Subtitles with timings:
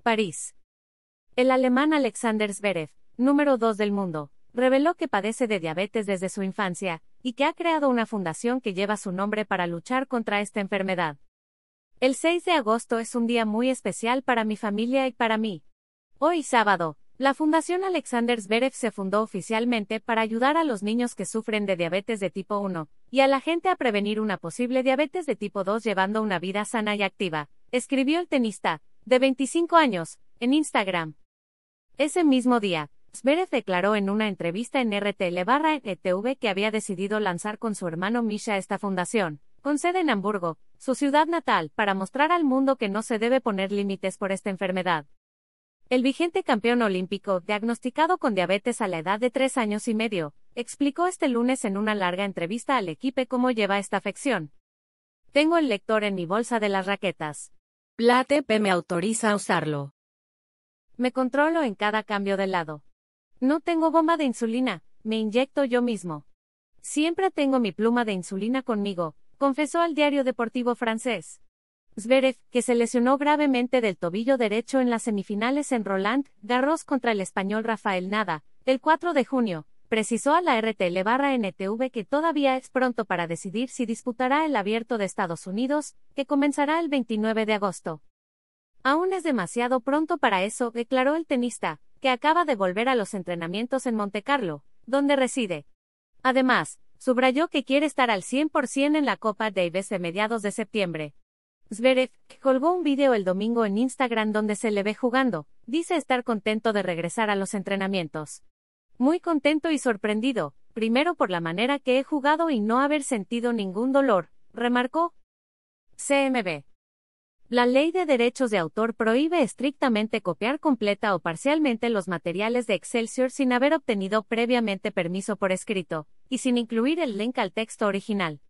[0.00, 0.54] París.
[1.36, 6.42] El alemán Alexander Zverev, número 2 del mundo, reveló que padece de diabetes desde su
[6.42, 10.60] infancia, y que ha creado una fundación que lleva su nombre para luchar contra esta
[10.60, 11.18] enfermedad.
[12.00, 15.62] El 6 de agosto es un día muy especial para mi familia y para mí.
[16.18, 21.26] Hoy sábado, la Fundación Alexander Zverev se fundó oficialmente para ayudar a los niños que
[21.26, 25.26] sufren de diabetes de tipo 1 y a la gente a prevenir una posible diabetes
[25.26, 28.80] de tipo 2 llevando una vida sana y activa, escribió el tenista,
[29.10, 31.16] de 25 años, en Instagram.
[31.98, 37.18] Ese mismo día, Zverev declaró en una entrevista en RTL barra ETV que había decidido
[37.18, 41.92] lanzar con su hermano Misha esta fundación, con sede en Hamburgo, su ciudad natal, para
[41.92, 45.06] mostrar al mundo que no se debe poner límites por esta enfermedad.
[45.88, 50.34] El vigente campeón olímpico, diagnosticado con diabetes a la edad de tres años y medio,
[50.54, 54.52] explicó este lunes en una larga entrevista al equipo cómo lleva esta afección.
[55.32, 57.50] Tengo el lector en mi bolsa de las raquetas.
[57.98, 59.94] La ATP me autoriza a usarlo.
[60.96, 62.82] Me controlo en cada cambio de lado.
[63.40, 66.26] No tengo bomba de insulina, me inyecto yo mismo.
[66.80, 71.40] Siempre tengo mi pluma de insulina conmigo, confesó al diario deportivo francés.
[71.98, 77.12] Zverev, que se lesionó gravemente del tobillo derecho en las semifinales en Roland Garros contra
[77.12, 82.04] el español Rafael Nada, el 4 de junio, precisó a la RTL barra NTV que
[82.04, 86.88] todavía es pronto para decidir si disputará el abierto de Estados Unidos, que comenzará el
[86.88, 88.00] 29 de agosto.
[88.84, 93.14] Aún es demasiado pronto para eso, declaró el tenista, que acaba de volver a los
[93.14, 95.66] entrenamientos en Montecarlo, donde reside.
[96.22, 101.14] Además, subrayó que quiere estar al 100% en la Copa Davis de mediados de septiembre.
[101.74, 106.22] Zverev, colgó un video el domingo en Instagram donde se le ve jugando, dice estar
[106.22, 108.44] contento de regresar a los entrenamientos.
[109.00, 113.54] Muy contento y sorprendido, primero por la manera que he jugado y no haber sentido
[113.54, 115.14] ningún dolor, remarcó.
[115.96, 116.64] CMB.
[117.48, 122.74] La ley de derechos de autor prohíbe estrictamente copiar completa o parcialmente los materiales de
[122.74, 127.86] Excelsior sin haber obtenido previamente permiso por escrito, y sin incluir el link al texto
[127.86, 128.42] original.